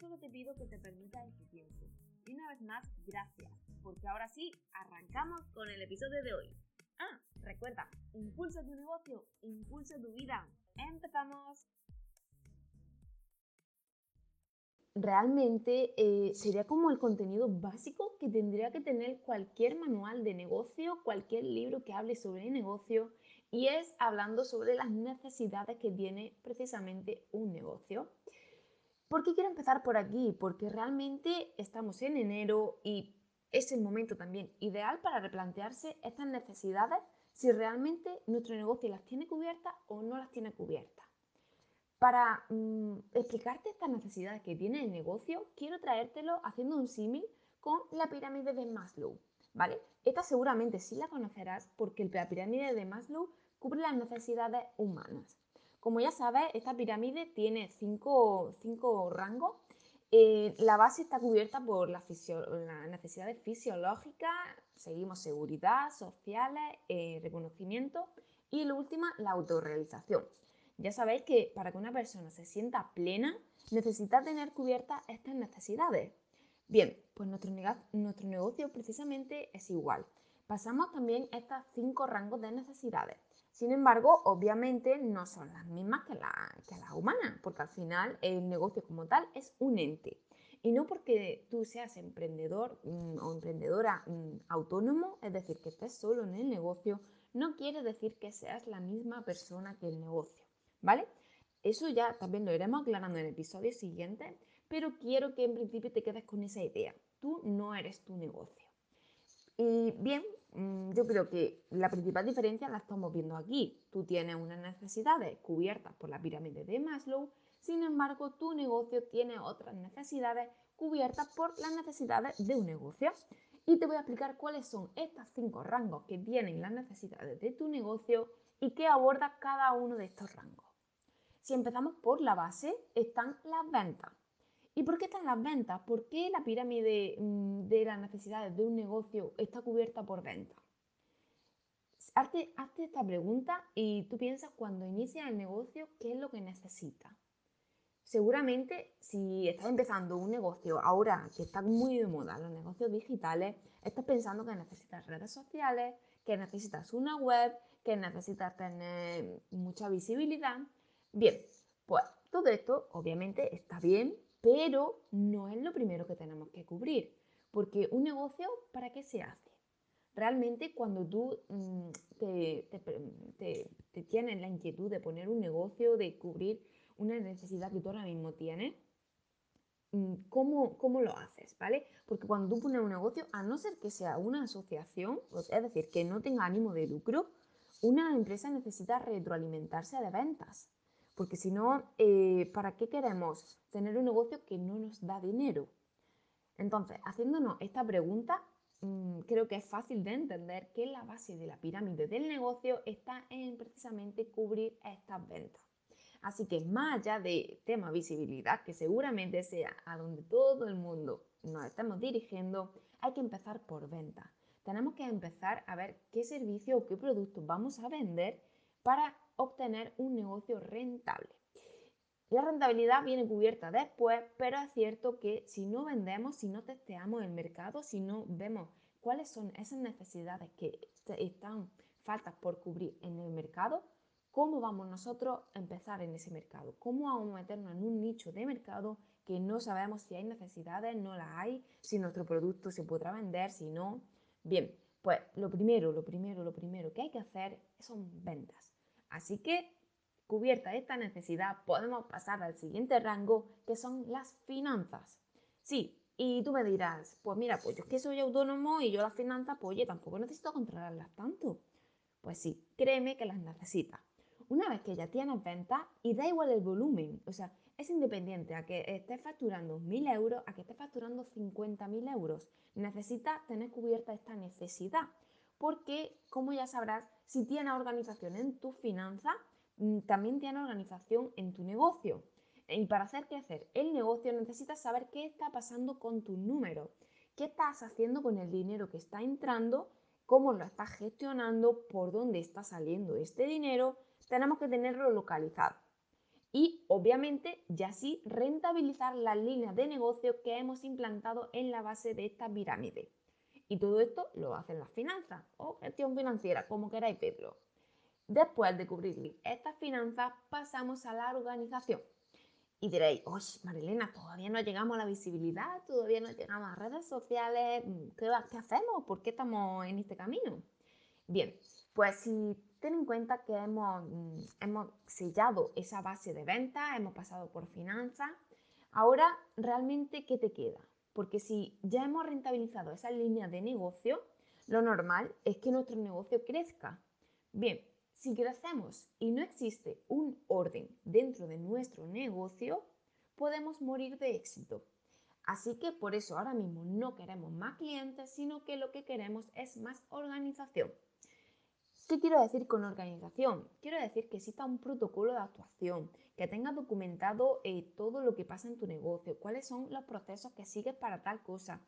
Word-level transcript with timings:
solo 0.00 0.18
te 0.18 0.30
pido 0.30 0.54
que 0.54 0.66
te 0.66 0.78
permitas 0.78 1.28
este 1.28 1.44
tiempo. 1.46 1.86
Y 2.26 2.32
una 2.32 2.48
vez 2.48 2.62
más, 2.62 2.90
gracias, 3.06 3.52
porque 3.82 4.08
ahora 4.08 4.28
sí, 4.28 4.50
arrancamos 4.72 5.44
con 5.52 5.68
el 5.68 5.82
episodio 5.82 6.22
de 6.22 6.32
hoy. 6.32 6.50
Ah, 6.98 7.20
recuerda, 7.42 7.86
impulsa 8.14 8.64
tu 8.64 8.74
negocio, 8.74 9.26
impulsa 9.42 10.00
tu 10.00 10.12
vida. 10.14 10.48
¡Empezamos! 10.76 11.68
Realmente 14.94 15.92
eh, 15.98 16.34
sería 16.34 16.66
como 16.66 16.90
el 16.90 16.98
contenido 16.98 17.48
básico 17.48 18.16
que 18.18 18.28
tendría 18.30 18.72
que 18.72 18.80
tener 18.80 19.20
cualquier 19.20 19.78
manual 19.78 20.24
de 20.24 20.34
negocio, 20.34 20.98
cualquier 21.04 21.44
libro 21.44 21.84
que 21.84 21.92
hable 21.92 22.16
sobre 22.16 22.50
negocio, 22.50 23.12
y 23.50 23.68
es 23.68 23.94
hablando 23.98 24.44
sobre 24.44 24.74
las 24.74 24.90
necesidades 24.90 25.76
que 25.78 25.90
tiene 25.90 26.34
precisamente 26.42 27.22
un 27.32 27.52
negocio. 27.52 28.08
¿Por 29.10 29.24
qué 29.24 29.34
quiero 29.34 29.50
empezar 29.50 29.82
por 29.82 29.96
aquí? 29.96 30.36
Porque 30.38 30.68
realmente 30.68 31.52
estamos 31.58 32.00
en 32.00 32.16
enero 32.16 32.78
y 32.84 33.12
es 33.50 33.72
el 33.72 33.80
momento 33.80 34.16
también 34.16 34.52
ideal 34.60 35.00
para 35.00 35.18
replantearse 35.18 35.98
estas 36.04 36.28
necesidades 36.28 37.00
si 37.32 37.50
realmente 37.50 38.22
nuestro 38.28 38.54
negocio 38.54 38.88
las 38.88 39.04
tiene 39.06 39.26
cubiertas 39.26 39.74
o 39.88 40.00
no 40.00 40.16
las 40.16 40.30
tiene 40.30 40.52
cubiertas. 40.52 41.04
Para 41.98 42.44
mm, 42.50 42.98
explicarte 43.14 43.70
estas 43.70 43.90
necesidades 43.90 44.42
que 44.42 44.54
tiene 44.54 44.84
el 44.84 44.92
negocio, 44.92 45.48
quiero 45.56 45.80
traértelo 45.80 46.40
haciendo 46.44 46.76
un 46.76 46.86
símil 46.86 47.26
con 47.58 47.80
la 47.90 48.08
pirámide 48.08 48.52
de 48.52 48.66
Maslow. 48.66 49.18
¿vale? 49.54 49.80
Esta 50.04 50.22
seguramente 50.22 50.78
sí 50.78 50.94
la 50.94 51.08
conocerás 51.08 51.68
porque 51.76 52.08
la 52.12 52.28
pirámide 52.28 52.74
de 52.74 52.86
Maslow 52.86 53.28
cubre 53.58 53.80
las 53.80 53.96
necesidades 53.96 54.62
humanas. 54.76 55.39
Como 55.80 56.00
ya 56.00 56.10
sabes, 56.10 56.44
esta 56.52 56.76
pirámide 56.76 57.26
tiene 57.26 57.68
cinco, 57.68 58.54
rangos. 59.10 59.56
Eh, 60.12 60.54
la 60.58 60.76
base 60.76 61.02
está 61.02 61.18
cubierta 61.18 61.60
por 61.60 61.88
las 61.88 62.04
necesidades 62.90 63.40
fisiológicas, 63.42 64.30
seguimos 64.76 65.20
seguridad, 65.20 65.90
sociales, 65.90 66.62
eh, 66.88 67.20
reconocimiento 67.22 68.06
y 68.50 68.64
la 68.64 68.74
última, 68.74 69.12
la 69.18 69.30
autorrealización. 69.30 70.24
Ya 70.76 70.92
sabéis 70.92 71.22
que 71.22 71.52
para 71.54 71.72
que 71.72 71.78
una 71.78 71.92
persona 71.92 72.30
se 72.30 72.44
sienta 72.44 72.90
plena, 72.94 73.36
necesita 73.70 74.22
tener 74.22 74.52
cubiertas 74.52 75.02
estas 75.08 75.34
necesidades. 75.34 76.12
Bien, 76.68 76.96
pues 77.14 77.28
nuestro, 77.28 77.50
nuestro 77.92 78.28
negocio 78.28 78.70
precisamente 78.70 79.50
es 79.52 79.70
igual. 79.70 80.04
Pasamos 80.46 80.90
también 80.92 81.28
estos 81.32 81.58
cinco 81.74 82.06
rangos 82.06 82.40
de 82.40 82.52
necesidades. 82.52 83.16
Sin 83.60 83.72
embargo, 83.72 84.22
obviamente 84.24 84.96
no 84.96 85.26
son 85.26 85.52
las 85.52 85.66
mismas 85.66 86.06
que, 86.06 86.14
la, 86.14 86.32
que 86.66 86.78
las 86.78 86.92
humanas, 86.92 87.38
porque 87.42 87.60
al 87.60 87.68
final 87.68 88.18
el 88.22 88.48
negocio 88.48 88.82
como 88.82 89.06
tal 89.06 89.28
es 89.34 89.54
un 89.58 89.78
ente. 89.78 90.18
Y 90.62 90.72
no 90.72 90.86
porque 90.86 91.46
tú 91.50 91.66
seas 91.66 91.98
emprendedor 91.98 92.80
mm, 92.84 93.18
o 93.18 93.34
emprendedora 93.34 94.02
mm, 94.06 94.38
autónomo, 94.48 95.18
es 95.20 95.34
decir, 95.34 95.58
que 95.60 95.68
estés 95.68 95.92
solo 95.92 96.24
en 96.24 96.36
el 96.36 96.48
negocio, 96.48 97.02
no 97.34 97.54
quiere 97.54 97.82
decir 97.82 98.14
que 98.14 98.32
seas 98.32 98.66
la 98.66 98.80
misma 98.80 99.26
persona 99.26 99.76
que 99.76 99.88
el 99.88 100.00
negocio, 100.00 100.46
¿vale? 100.80 101.06
Eso 101.62 101.86
ya 101.90 102.14
también 102.14 102.46
lo 102.46 102.54
iremos 102.54 102.80
aclarando 102.80 103.18
en 103.18 103.26
el 103.26 103.32
episodio 103.32 103.74
siguiente, 103.74 104.38
pero 104.68 104.96
quiero 104.96 105.34
que 105.34 105.44
en 105.44 105.52
principio 105.52 105.92
te 105.92 106.02
quedes 106.02 106.24
con 106.24 106.42
esa 106.42 106.62
idea. 106.62 106.94
Tú 107.20 107.42
no 107.44 107.74
eres 107.74 108.00
tu 108.04 108.16
negocio. 108.16 108.66
Y 109.58 109.92
bien, 109.98 110.24
yo 110.52 111.06
creo 111.06 111.28
que 111.28 111.64
la 111.70 111.90
principal 111.90 112.26
diferencia 112.26 112.68
la 112.68 112.78
estamos 112.78 113.12
viendo 113.12 113.36
aquí. 113.36 113.80
Tú 113.90 114.04
tienes 114.04 114.36
unas 114.36 114.58
necesidades 114.58 115.38
cubiertas 115.38 115.94
por 115.94 116.10
la 116.10 116.20
pirámide 116.20 116.64
de 116.64 116.80
Maslow, 116.80 117.30
sin 117.60 117.82
embargo, 117.82 118.32
tu 118.32 118.54
negocio 118.54 119.04
tiene 119.04 119.38
otras 119.38 119.74
necesidades 119.74 120.48
cubiertas 120.76 121.28
por 121.36 121.58
las 121.58 121.74
necesidades 121.74 122.46
de 122.46 122.54
un 122.56 122.64
negocio. 122.64 123.12
Y 123.66 123.78
te 123.78 123.86
voy 123.86 123.96
a 123.96 124.00
explicar 124.00 124.38
cuáles 124.38 124.66
son 124.66 124.90
estos 124.96 125.26
cinco 125.34 125.62
rangos 125.62 126.04
que 126.06 126.18
tienen 126.18 126.62
las 126.62 126.72
necesidades 126.72 127.38
de 127.40 127.52
tu 127.52 127.68
negocio 127.68 128.32
y 128.60 128.70
qué 128.70 128.86
aborda 128.86 129.36
cada 129.40 129.72
uno 129.74 129.96
de 129.96 130.06
estos 130.06 130.34
rangos. 130.34 130.64
Si 131.42 131.52
empezamos 131.52 131.94
por 132.02 132.20
la 132.22 132.34
base, 132.34 132.74
están 132.94 133.38
las 133.44 133.70
ventas. 133.70 134.12
¿Y 134.74 134.82
por 134.82 134.98
qué 134.98 135.06
están 135.06 135.24
las 135.24 135.42
ventas? 135.42 135.80
¿Por 135.82 136.08
qué 136.08 136.30
la 136.30 136.44
pirámide 136.44 137.16
mm, 137.18 137.68
de 137.68 137.84
las 137.84 137.98
necesidades 137.98 138.56
de 138.56 138.64
un 138.64 138.76
negocio 138.76 139.34
está 139.36 139.60
cubierta 139.62 140.02
por 140.04 140.22
ventas? 140.22 140.56
Hazte, 142.14 142.52
esta 142.78 143.04
pregunta 143.04 143.62
y 143.74 144.04
tú 144.08 144.18
piensas 144.18 144.50
cuando 144.56 144.86
inicias 144.86 145.28
el 145.28 145.36
negocio 145.36 145.88
qué 145.98 146.12
es 146.12 146.18
lo 146.18 146.30
que 146.30 146.40
necesitas. 146.40 147.12
Seguramente 148.02 148.94
si 148.98 149.48
estás 149.48 149.68
empezando 149.68 150.16
un 150.16 150.30
negocio 150.30 150.80
ahora 150.80 151.28
que 151.36 151.42
está 151.42 151.62
muy 151.62 151.98
de 151.98 152.06
moda, 152.06 152.38
los 152.38 152.50
negocios 152.50 152.90
digitales, 152.90 153.54
estás 153.82 154.04
pensando 154.04 154.44
que 154.44 154.56
necesitas 154.56 155.06
redes 155.06 155.30
sociales, 155.30 155.94
que 156.24 156.36
necesitas 156.36 156.92
una 156.92 157.16
web, 157.16 157.52
que 157.84 157.96
necesitas 157.96 158.56
tener 158.56 159.42
mucha 159.50 159.88
visibilidad. 159.88 160.58
Bien, 161.12 161.40
pues 161.86 162.04
todo 162.30 162.48
esto 162.48 162.88
obviamente 162.92 163.54
está 163.54 163.78
bien, 163.78 164.16
pero 164.40 165.02
no 165.10 165.48
es 165.48 165.62
lo 165.62 165.72
primero 165.72 166.06
que 166.06 166.16
tenemos 166.16 166.48
que 166.50 166.64
cubrir, 166.64 167.14
porque 167.50 167.88
un 167.90 168.04
negocio, 168.04 168.48
¿para 168.72 168.92
qué 168.92 169.02
se 169.02 169.22
hace? 169.22 169.50
Realmente 170.14 170.74
cuando 170.74 171.06
tú 171.06 171.38
mm, 171.48 171.90
te, 172.18 172.68
tienes 174.08 174.40
la 174.40 174.48
inquietud 174.48 174.90
de 174.90 175.00
poner 175.00 175.28
un 175.28 175.40
negocio, 175.40 175.96
de 175.96 176.16
cubrir 176.18 176.62
una 176.96 177.18
necesidad 177.18 177.70
que 177.70 177.80
tú 177.80 177.88
ahora 177.88 178.04
mismo 178.04 178.32
tienes, 178.32 178.74
mm, 179.92 180.14
¿Cómo, 180.28 180.78
¿cómo, 180.78 181.00
lo 181.02 181.16
haces? 181.16 181.56
¿Vale? 181.58 181.86
Porque 182.06 182.26
cuando 182.26 182.54
tú 182.54 182.60
pones 182.60 182.80
un 182.80 182.90
negocio, 182.90 183.26
a 183.32 183.42
no 183.42 183.58
ser 183.58 183.78
que 183.78 183.90
sea 183.90 184.18
una 184.18 184.44
asociación, 184.44 185.20
es 185.50 185.62
decir, 185.62 185.90
que 185.90 186.04
no 186.04 186.20
tenga 186.20 186.44
ánimo 186.44 186.72
de 186.72 186.86
lucro, 186.86 187.30
una 187.82 188.14
empresa 188.14 188.50
necesita 188.50 188.98
retroalimentarse 188.98 189.96
de 189.98 190.10
ventas. 190.10 190.70
Porque 191.20 191.36
si 191.36 191.50
no, 191.50 191.82
eh, 191.98 192.50
¿para 192.54 192.78
qué 192.78 192.88
queremos 192.88 193.60
tener 193.68 193.98
un 193.98 194.06
negocio 194.06 194.42
que 194.46 194.56
no 194.56 194.78
nos 194.78 195.04
da 195.06 195.20
dinero? 195.20 195.68
Entonces, 196.56 196.96
haciéndonos 197.04 197.58
esta 197.60 197.84
pregunta, 197.84 198.42
mm, 198.80 199.18
creo 199.28 199.46
que 199.46 199.56
es 199.56 199.66
fácil 199.66 200.02
de 200.02 200.14
entender 200.14 200.72
que 200.72 200.86
la 200.86 201.04
base 201.04 201.36
de 201.36 201.46
la 201.46 201.58
pirámide 201.58 202.06
del 202.06 202.26
negocio 202.26 202.80
está 202.86 203.26
en 203.28 203.58
precisamente 203.58 204.30
cubrir 204.30 204.78
estas 204.82 205.28
ventas. 205.28 205.60
Así 206.22 206.46
que 206.46 206.62
más 206.62 207.00
allá 207.00 207.20
de 207.20 207.60
tema 207.66 207.90
visibilidad, 207.90 208.62
que 208.62 208.72
seguramente 208.72 209.42
sea 209.42 209.76
a 209.84 209.98
donde 209.98 210.22
todo 210.22 210.66
el 210.68 210.76
mundo 210.76 211.26
nos 211.42 211.66
estamos 211.66 212.00
dirigiendo, 212.00 212.72
hay 213.02 213.12
que 213.12 213.20
empezar 213.20 213.60
por 213.66 213.90
venta. 213.90 214.32
Tenemos 214.62 214.94
que 214.94 215.04
empezar 215.04 215.64
a 215.66 215.76
ver 215.76 216.00
qué 216.12 216.24
servicio 216.24 216.78
o 216.78 216.86
qué 216.86 216.96
producto 216.96 217.42
vamos 217.44 217.78
a 217.78 217.90
vender 217.90 218.42
para 218.82 219.14
obtener 219.42 219.94
un 219.96 220.14
negocio 220.14 220.60
rentable. 220.60 221.28
La 222.28 222.42
rentabilidad 222.42 223.04
viene 223.04 223.26
cubierta 223.26 223.70
después, 223.70 224.20
pero 224.36 224.58
es 224.58 224.70
cierto 224.72 225.18
que 225.18 225.42
si 225.46 225.66
no 225.66 225.84
vendemos, 225.84 226.36
si 226.36 226.48
no 226.48 226.62
testeamos 226.62 227.22
el 227.22 227.30
mercado, 227.30 227.82
si 227.82 228.00
no 228.00 228.24
vemos 228.28 228.68
cuáles 229.00 229.28
son 229.28 229.52
esas 229.56 229.80
necesidades 229.80 230.48
que 230.56 230.78
están 231.06 231.70
faltas 232.04 232.34
por 232.34 232.60
cubrir 232.60 232.96
en 233.02 233.18
el 233.18 233.32
mercado, 233.32 233.82
¿cómo 234.30 234.60
vamos 234.60 234.88
nosotros 234.88 235.40
a 235.54 235.58
empezar 235.58 236.02
en 236.02 236.14
ese 236.14 236.30
mercado? 236.30 236.76
¿Cómo 236.78 237.06
vamos 237.06 237.34
a 237.34 237.40
meternos 237.40 237.72
en 237.72 237.82
un 237.82 238.00
nicho 238.00 238.30
de 238.30 238.46
mercado 238.46 238.98
que 239.24 239.40
no 239.40 239.58
sabemos 239.58 240.02
si 240.02 240.14
hay 240.14 240.24
necesidades, 240.24 240.96
no 240.96 241.16
las 241.16 241.30
hay, 241.36 241.64
si 241.80 241.98
nuestro 241.98 242.24
producto 242.26 242.70
se 242.70 242.84
podrá 242.84 243.10
vender, 243.10 243.50
si 243.50 243.70
no? 243.70 244.02
Bien, 244.44 244.72
pues 245.02 245.18
lo 245.34 245.50
primero, 245.50 245.92
lo 245.92 246.04
primero, 246.04 246.44
lo 246.44 246.54
primero 246.54 246.92
que 246.92 247.02
hay 247.02 247.10
que 247.10 247.18
hacer 247.18 247.58
son 247.78 248.08
ventas. 248.22 248.79
Así 249.10 249.38
que, 249.38 249.70
cubierta 250.26 250.74
esta 250.74 250.96
necesidad, 250.96 251.58
podemos 251.66 252.06
pasar 252.06 252.42
al 252.42 252.54
siguiente 252.54 252.98
rango, 253.00 253.48
que 253.66 253.76
son 253.76 254.10
las 254.10 254.34
finanzas. 254.46 255.20
Sí, 255.62 256.00
y 256.16 256.42
tú 256.42 256.52
me 256.52 256.64
dirás, 256.64 257.18
pues 257.22 257.36
mira, 257.36 257.58
pues 257.62 257.76
yo 257.76 257.84
que 257.86 257.98
soy 257.98 258.20
autónomo 258.20 258.80
y 258.80 258.92
yo 258.92 259.02
las 259.02 259.14
finanzas, 259.14 259.58
pues 259.60 259.76
oye, 259.76 259.86
tampoco 259.86 260.18
necesito 260.18 260.52
controlarlas 260.52 261.14
tanto. 261.14 261.60
Pues 262.20 262.38
sí, 262.38 262.62
créeme 262.76 263.16
que 263.16 263.24
las 263.24 263.38
necesitas. 263.38 264.00
Una 264.48 264.68
vez 264.68 264.82
que 264.82 264.96
ya 264.96 265.06
tienes 265.06 265.42
ventas, 265.42 265.80
y 266.02 266.14
da 266.14 266.26
igual 266.26 266.50
el 266.50 266.60
volumen, 266.60 267.22
o 267.24 267.32
sea, 267.32 267.52
es 267.78 267.88
independiente 267.88 268.54
a 268.54 268.66
que 268.66 268.84
estés 268.86 269.20
facturando 269.22 269.78
1.000 269.78 270.12
euros, 270.14 270.42
a 270.46 270.52
que 270.54 270.60
estés 270.60 270.76
facturando 270.76 271.24
50.000 271.24 272.12
euros. 272.12 272.48
Necesitas 272.74 273.46
tener 273.46 273.70
cubierta 273.70 274.12
esta 274.12 274.34
necesidad, 274.34 275.08
porque, 275.60 276.18
como 276.30 276.54
ya 276.54 276.66
sabrás, 276.66 277.04
si 277.26 277.44
tienes 277.44 277.74
organización 277.74 278.34
en 278.34 278.58
tu 278.58 278.72
finanzas, 278.72 279.34
mm, 279.76 280.00
también 280.00 280.40
tienes 280.40 280.62
organización 280.62 281.32
en 281.36 281.52
tu 281.52 281.64
negocio. 281.64 282.24
Y 282.66 282.86
para 282.86 283.04
hacer 283.04 283.26
crecer 283.26 283.68
el 283.74 283.92
negocio 283.92 284.32
necesitas 284.32 284.80
saber 284.80 285.10
qué 285.12 285.26
está 285.26 285.52
pasando 285.52 285.98
con 285.98 286.24
tu 286.24 286.38
número, 286.38 286.90
qué 287.36 287.44
estás 287.44 287.82
haciendo 287.82 288.22
con 288.22 288.38
el 288.38 288.50
dinero 288.50 288.88
que 288.88 288.96
está 288.96 289.20
entrando, 289.20 289.90
cómo 290.24 290.54
lo 290.54 290.64
estás 290.64 290.90
gestionando, 290.92 291.86
por 291.88 292.10
dónde 292.10 292.38
está 292.38 292.64
saliendo 292.64 293.14
este 293.16 293.46
dinero. 293.46 293.98
Tenemos 294.30 294.58
que 294.58 294.68
tenerlo 294.68 295.10
localizado 295.10 295.76
y 296.52 296.86
obviamente 296.88 297.64
ya 297.68 297.92
sí 297.92 298.22
rentabilizar 298.24 299.14
las 299.14 299.36
líneas 299.36 299.76
de 299.76 299.86
negocio 299.86 300.40
que 300.42 300.56
hemos 300.56 300.84
implantado 300.84 301.50
en 301.52 301.70
la 301.70 301.82
base 301.82 302.14
de 302.14 302.24
esta 302.24 302.48
pirámide. 302.48 303.10
Y 303.70 303.78
todo 303.78 304.00
esto 304.00 304.28
lo 304.34 304.56
hacen 304.56 304.80
las 304.80 304.90
finanzas 304.90 305.44
o 305.56 305.78
gestión 305.78 306.16
financiera, 306.16 306.66
como 306.66 306.90
queráis 306.90 307.20
verlo. 307.20 307.56
Después 308.26 308.76
de 308.76 308.84
cubrir 308.84 309.40
estas 309.44 309.78
finanzas, 309.78 310.32
pasamos 310.48 311.06
a 311.06 311.14
la 311.14 311.36
organización. 311.36 312.00
Y 312.80 312.88
diréis, 312.88 313.22
oye, 313.26 313.60
Marilena, 313.62 314.12
todavía 314.12 314.50
no 314.50 314.60
llegamos 314.60 314.96
a 314.96 314.98
la 314.98 315.04
visibilidad, 315.04 315.84
todavía 315.86 316.20
no 316.20 316.32
llegamos 316.32 316.68
a 316.68 316.74
redes 316.74 317.06
sociales, 317.06 317.84
¿qué, 318.16 318.26
hacemos? 318.26 319.04
¿Por 319.06 319.22
qué 319.22 319.30
estamos 319.30 319.86
en 319.86 320.00
este 320.00 320.16
camino? 320.16 320.60
Bien, 321.28 321.54
pues 321.92 322.16
si 322.16 322.56
ten 322.80 322.94
en 322.94 323.04
cuenta 323.04 323.44
que 323.44 323.54
hemos, 323.54 324.02
mm, 324.02 324.46
hemos 324.62 324.88
sellado 325.06 325.70
esa 325.76 326.02
base 326.02 326.34
de 326.34 326.42
venta, 326.42 326.96
hemos 326.96 327.14
pasado 327.14 327.52
por 327.52 327.68
finanzas, 327.68 328.32
ahora 328.90 329.28
realmente, 329.56 330.26
¿qué 330.26 330.38
te 330.38 330.50
queda? 330.50 330.80
Porque 331.20 331.38
si 331.38 331.78
ya 331.82 332.06
hemos 332.06 332.24
rentabilizado 332.24 332.92
esa 332.92 333.10
línea 333.10 333.46
de 333.46 333.60
negocio, 333.60 334.24
lo 334.66 334.80
normal 334.80 335.34
es 335.44 335.58
que 335.58 335.70
nuestro 335.70 335.96
negocio 335.96 336.42
crezca. 336.46 336.98
Bien, 337.52 337.78
si 338.14 338.34
crecemos 338.34 339.06
y 339.18 339.30
no 339.30 339.42
existe 339.42 340.00
un 340.08 340.42
orden 340.46 340.88
dentro 341.04 341.46
de 341.46 341.58
nuestro 341.58 342.06
negocio, 342.06 342.82
podemos 343.34 343.82
morir 343.82 344.16
de 344.16 344.34
éxito. 344.34 344.82
Así 345.44 345.74
que 345.74 345.92
por 345.92 346.14
eso 346.14 346.38
ahora 346.38 346.54
mismo 346.54 346.84
no 346.84 347.14
queremos 347.16 347.52
más 347.52 347.76
clientes, 347.76 348.30
sino 348.30 348.64
que 348.64 348.78
lo 348.78 348.90
que 348.90 349.04
queremos 349.04 349.44
es 349.54 349.76
más 349.76 350.02
organización. 350.08 350.90
¿Qué 352.10 352.18
quiero 352.18 352.40
decir 352.40 352.66
con 352.66 352.82
organización? 352.82 353.68
Quiero 353.80 353.96
decir 354.00 354.28
que 354.28 354.38
exista 354.38 354.64
un 354.64 354.78
protocolo 354.78 355.32
de 355.32 355.38
actuación, 355.38 356.10
que 356.36 356.48
tengas 356.48 356.74
documentado 356.74 357.60
eh, 357.62 357.84
todo 357.96 358.18
lo 358.18 358.34
que 358.34 358.44
pasa 358.44 358.66
en 358.66 358.76
tu 358.76 358.88
negocio, 358.88 359.38
cuáles 359.38 359.68
son 359.68 359.88
los 359.92 360.02
procesos 360.02 360.50
que 360.54 360.64
sigues 360.64 360.96
para 360.96 361.22
tal 361.22 361.40
cosa. 361.44 361.80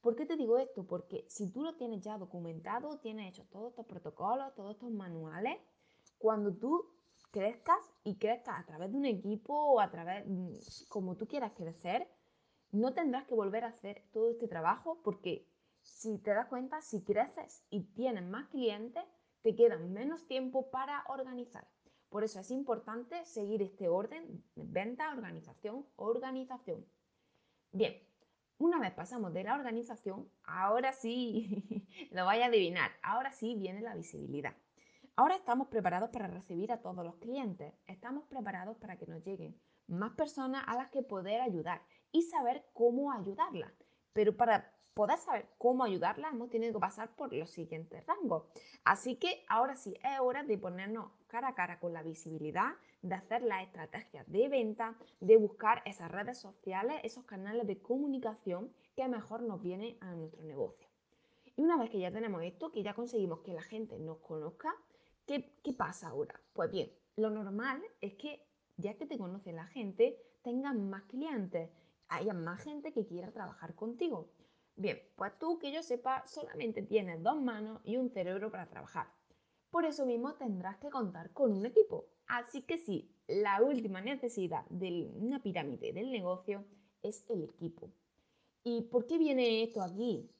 ¿Por 0.00 0.16
qué 0.16 0.26
te 0.26 0.36
digo 0.36 0.58
esto? 0.58 0.84
Porque 0.84 1.26
si 1.28 1.48
tú 1.52 1.62
lo 1.62 1.76
tienes 1.76 2.02
ya 2.02 2.18
documentado, 2.18 2.98
tienes 2.98 3.28
hecho 3.28 3.46
todos 3.52 3.70
estos 3.70 3.86
protocolos, 3.86 4.52
todos 4.56 4.72
estos 4.72 4.90
manuales, 4.90 5.56
cuando 6.18 6.52
tú 6.52 6.84
crezcas 7.30 7.78
y 8.02 8.16
crezcas 8.16 8.58
a 8.58 8.66
través 8.66 8.90
de 8.90 8.96
un 8.96 9.06
equipo 9.06 9.54
o 9.54 9.78
a 9.78 9.92
través, 9.92 10.26
mm, 10.26 10.54
como 10.88 11.14
tú 11.14 11.28
quieras 11.28 11.52
crecer, 11.52 12.08
no 12.72 12.94
tendrás 12.94 13.28
que 13.28 13.36
volver 13.36 13.62
a 13.62 13.68
hacer 13.68 14.02
todo 14.12 14.28
este 14.28 14.48
trabajo 14.48 14.98
porque 15.04 15.46
si 15.82 16.18
te 16.18 16.34
das 16.34 16.48
cuenta, 16.48 16.82
si 16.82 17.04
creces 17.04 17.62
y 17.70 17.84
tienes 17.94 18.24
más 18.24 18.48
clientes, 18.48 19.04
te 19.42 19.54
queda 19.54 19.78
menos 19.78 20.26
tiempo 20.26 20.70
para 20.70 21.04
organizar. 21.08 21.66
Por 22.08 22.24
eso 22.24 22.40
es 22.40 22.50
importante 22.50 23.24
seguir 23.24 23.62
este 23.62 23.88
orden, 23.88 24.42
venta, 24.54 25.12
organización, 25.12 25.86
organización. 25.96 26.86
Bien, 27.72 28.02
una 28.56 28.80
vez 28.80 28.92
pasamos 28.92 29.32
de 29.34 29.44
la 29.44 29.54
organización, 29.54 30.28
ahora 30.42 30.92
sí, 30.92 31.86
lo 32.10 32.24
vaya 32.24 32.46
a 32.46 32.48
adivinar, 32.48 32.90
ahora 33.02 33.30
sí 33.30 33.54
viene 33.54 33.82
la 33.82 33.94
visibilidad. 33.94 34.56
Ahora 35.16 35.36
estamos 35.36 35.68
preparados 35.68 36.10
para 36.10 36.28
recibir 36.28 36.72
a 36.72 36.80
todos 36.80 37.04
los 37.04 37.16
clientes, 37.16 37.74
estamos 37.86 38.24
preparados 38.26 38.76
para 38.78 38.96
que 38.96 39.06
nos 39.06 39.24
lleguen 39.24 39.60
más 39.86 40.12
personas 40.12 40.64
a 40.66 40.76
las 40.76 40.90
que 40.90 41.02
poder 41.02 41.40
ayudar 41.40 41.82
y 42.12 42.22
saber 42.22 42.64
cómo 42.72 43.12
ayudarlas. 43.12 43.72
Pero 44.12 44.36
para 44.36 44.77
poder 44.98 45.18
saber 45.18 45.46
cómo 45.58 45.84
ayudarla, 45.84 46.30
hemos 46.30 46.50
tenido 46.50 46.72
que 46.72 46.80
pasar 46.80 47.14
por 47.14 47.32
los 47.32 47.50
siguientes 47.50 48.04
rangos. 48.04 48.42
Así 48.82 49.14
que 49.14 49.44
ahora 49.48 49.76
sí 49.76 49.94
es 50.02 50.18
hora 50.18 50.42
de 50.42 50.58
ponernos 50.58 51.12
cara 51.28 51.46
a 51.46 51.54
cara 51.54 51.78
con 51.78 51.92
la 51.92 52.02
visibilidad, 52.02 52.72
de 53.02 53.14
hacer 53.14 53.42
las 53.42 53.62
estrategias 53.62 54.28
de 54.28 54.48
venta, 54.48 54.96
de 55.20 55.36
buscar 55.36 55.82
esas 55.84 56.10
redes 56.10 56.38
sociales, 56.38 56.96
esos 57.04 57.24
canales 57.26 57.64
de 57.68 57.80
comunicación 57.80 58.72
que 58.96 59.06
mejor 59.06 59.42
nos 59.42 59.62
vienen 59.62 59.96
a 60.00 60.16
nuestro 60.16 60.42
negocio. 60.42 60.88
Y 61.54 61.62
una 61.62 61.76
vez 61.76 61.90
que 61.90 62.00
ya 62.00 62.10
tenemos 62.10 62.42
esto, 62.42 62.72
que 62.72 62.82
ya 62.82 62.94
conseguimos 62.94 63.38
que 63.42 63.54
la 63.54 63.62
gente 63.62 64.00
nos 64.00 64.18
conozca, 64.18 64.74
¿qué, 65.28 65.48
qué 65.62 65.72
pasa 65.74 66.08
ahora? 66.08 66.40
Pues 66.54 66.72
bien, 66.72 66.90
lo 67.14 67.30
normal 67.30 67.80
es 68.00 68.14
que 68.14 68.44
ya 68.76 68.94
que 68.94 69.06
te 69.06 69.16
conoce 69.16 69.52
la 69.52 69.66
gente, 69.66 70.20
tengan 70.42 70.90
más 70.90 71.04
clientes, 71.04 71.70
haya 72.08 72.34
más 72.34 72.64
gente 72.64 72.92
que 72.92 73.06
quiera 73.06 73.30
trabajar 73.30 73.76
contigo. 73.76 74.28
Bien, 74.78 74.96
pues 75.16 75.36
tú 75.40 75.58
que 75.58 75.72
yo 75.72 75.82
sepa 75.82 76.24
solamente 76.28 76.82
tienes 76.82 77.20
dos 77.20 77.42
manos 77.42 77.80
y 77.82 77.96
un 77.96 78.10
cerebro 78.10 78.52
para 78.52 78.68
trabajar. 78.68 79.08
Por 79.72 79.84
eso 79.84 80.06
mismo 80.06 80.34
tendrás 80.34 80.76
que 80.76 80.88
contar 80.88 81.32
con 81.32 81.50
un 81.50 81.66
equipo. 81.66 82.06
Así 82.28 82.62
que 82.62 82.78
sí, 82.78 83.12
la 83.26 83.60
última 83.60 84.00
necesidad 84.00 84.64
de 84.70 85.10
una 85.16 85.42
pirámide 85.42 85.92
del 85.92 86.12
negocio 86.12 86.64
es 87.02 87.28
el 87.28 87.42
equipo. 87.42 87.90
¿Y 88.62 88.82
por 88.82 89.08
qué 89.08 89.18
viene 89.18 89.64
esto 89.64 89.82
aquí? 89.82 90.30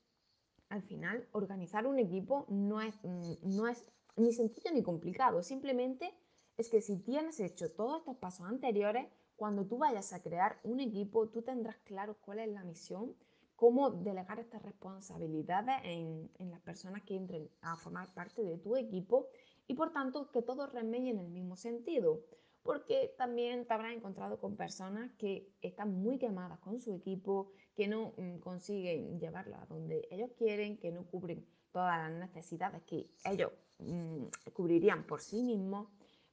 Al 0.69 0.83
final, 0.83 1.27
organizar 1.33 1.89
un 1.89 1.99
equipo 1.99 2.47
no 2.49 2.81
es, 2.81 2.95
mm, 3.03 3.57
no 3.57 3.67
es 3.67 3.85
ni 4.15 4.33
sencillo 4.33 4.71
ni 4.73 4.85
complicado. 4.85 5.43
Simplemente 5.43 6.15
es 6.57 6.69
que 6.69 6.81
si 6.81 6.97
tienes 6.99 7.41
hecho 7.41 7.73
todos 7.73 8.03
estos 8.03 8.17
pasos 8.19 8.47
anteriores, 8.47 9.09
cuando 9.35 9.67
tú 9.67 9.79
vayas 9.79 10.13
a 10.13 10.23
crear 10.23 10.61
un 10.63 10.79
equipo, 10.79 11.29
tú 11.29 11.43
tendrás 11.43 11.79
claro 11.79 12.17
cuál 12.21 12.39
es 12.39 12.49
la 12.49 12.63
misión, 12.63 13.17
cómo 13.59 13.91
delegar 13.91 14.39
estas 14.39 14.63
responsabilidades 14.63 15.81
en, 15.83 16.31
las 16.39 16.61
personas 16.61 17.03
que 17.03 17.17
entren 17.17 17.51
a 17.61 17.77
formar 17.77 18.15
parte 18.15 18.45
de 18.45 18.57
tu 18.57 18.77
equipo 18.77 19.27
y 19.67 19.75
por 19.75 19.93
tanto 19.93 20.31
que 20.31 20.43
todos 20.43 20.73
remedien 20.73 21.19
en 21.19 21.27
el 21.27 21.33
mismo 21.33 21.57
sentido. 21.57 22.23
Porque 22.63 23.15
también 23.19 23.67
te 23.67 23.75
habrás 23.75 23.97
encontrado 23.97 24.39
con 24.39 24.55
personas 24.55 25.11
que 25.19 25.49
están 25.61 25.93
muy 25.93 26.19
quemadas 26.19 26.61
con 26.61 26.81
su 26.81 26.95
equipo, 26.95 27.51
que 27.75 27.89
no 27.89 28.13
mm, 28.17 28.39
consiguen 28.39 29.19
llevarlo 29.19 29.57
a 29.57 29.67
donde 29.67 30.07
ellos 30.13 30.31
quieren, 30.39 30.79
que 30.79 30.93
no 30.93 31.05
cubren 31.07 31.45
todas 31.73 31.99
las 31.99 32.13
necesidades 32.13 32.83
que 32.85 33.11
ellos 33.25 33.51
mm, 33.81 34.27
cubrirían 34.53 35.05
por 35.05 35.21
sí 35.21 35.43
mismos. 35.43 35.89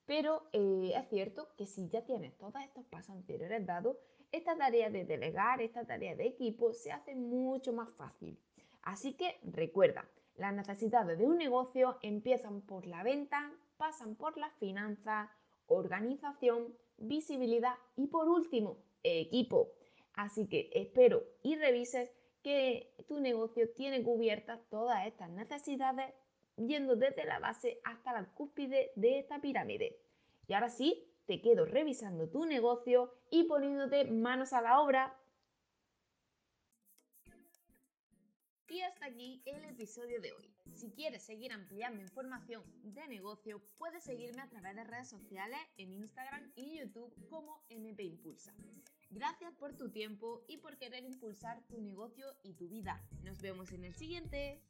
Pero 0.06 0.44
eh, 0.54 0.94
es 0.96 1.08
cierto 1.10 1.48
que 1.58 1.66
si 1.66 1.88
ya 1.90 2.06
tienes 2.06 2.38
todos 2.38 2.62
estos 2.64 2.86
pasos 2.86 3.16
anteriores 3.16 3.66
dados, 3.66 3.98
esta 4.32 4.56
tarea 4.58 4.90
de 4.90 5.06
delegar, 5.06 5.62
esta 5.62 5.86
tarea 5.86 6.16
de 6.16 6.28
equipo 6.28 6.74
se 6.74 6.92
hace 6.92 7.16
mucho 7.16 7.74
más 7.74 7.90
fácil. 7.96 8.38
Así 8.82 9.14
que 9.14 9.40
recuerda, 9.44 10.08
las 10.36 10.54
necesidades 10.54 11.18
de 11.18 11.26
un 11.26 11.38
negocio 11.38 11.98
empiezan 12.02 12.62
por 12.62 12.86
la 12.86 13.04
venta, 13.04 13.52
pasan 13.78 14.16
por 14.16 14.38
las 14.38 14.54
finanzas, 14.56 15.30
organización, 15.68 16.76
visibilidad 16.98 17.76
y 17.96 18.08
por 18.08 18.30
último, 18.30 18.78
equipo. 19.04 19.72
Así 20.14 20.48
que 20.48 20.70
espero 20.74 21.24
y 21.44 21.56
revises 21.56 22.12
que 22.42 22.94
tu 23.08 23.20
negocio 23.20 23.70
tiene 23.74 24.04
cubiertas 24.04 24.62
todas 24.70 25.08
estas 25.08 25.30
necesidades 25.30 26.14
yendo 26.58 26.96
desde 26.96 27.26
la 27.26 27.40
base 27.40 27.80
hasta 27.84 28.14
la 28.14 28.26
cúspide 28.34 28.92
de 28.96 29.20
esta 29.20 29.40
pirámide. 29.42 29.98
Y 30.48 30.54
ahora 30.54 30.70
sí, 30.70 31.08
te 31.26 31.42
quedo 31.42 31.66
revisando 31.66 32.30
tu 32.30 32.46
negocio 32.46 33.12
y 33.30 33.44
poniéndote 33.46 34.06
manos 34.06 34.54
a 34.54 34.62
la 34.62 34.80
obra. 34.82 35.18
Y 38.68 38.82
hasta 38.82 39.06
aquí 39.06 39.42
el 39.46 39.64
episodio 39.66 40.20
de 40.20 40.34
hoy. 40.34 40.54
Si 40.74 40.92
quieres 40.92 41.24
seguir 41.24 41.54
ampliando 41.54 42.02
información 42.02 42.64
de 42.84 43.08
negocio, 43.08 43.62
puedes 43.78 44.04
seguirme 44.04 44.42
a 44.42 44.50
través 44.50 44.76
de 44.76 44.84
redes 44.84 45.08
sociales 45.08 45.60
en 45.78 45.94
Instagram 45.94 46.52
y 46.56 46.80
YouTube 46.80 47.14
como 47.30 47.64
MP 47.70 48.04
Impulsa. 48.04 48.54
Gracias 49.12 49.54
por 49.54 49.74
tu 49.78 49.90
tiempo 49.92 50.44
y 50.48 50.58
por 50.58 50.78
querer 50.78 51.06
impulsar 51.06 51.64
tu 51.68 51.80
negocio 51.80 52.26
y 52.44 52.54
tu 52.54 52.68
vida. 52.68 53.02
Nos 53.24 53.42
vemos 53.42 53.72
en 53.72 53.86
el 53.86 53.96
siguiente. 53.96 54.62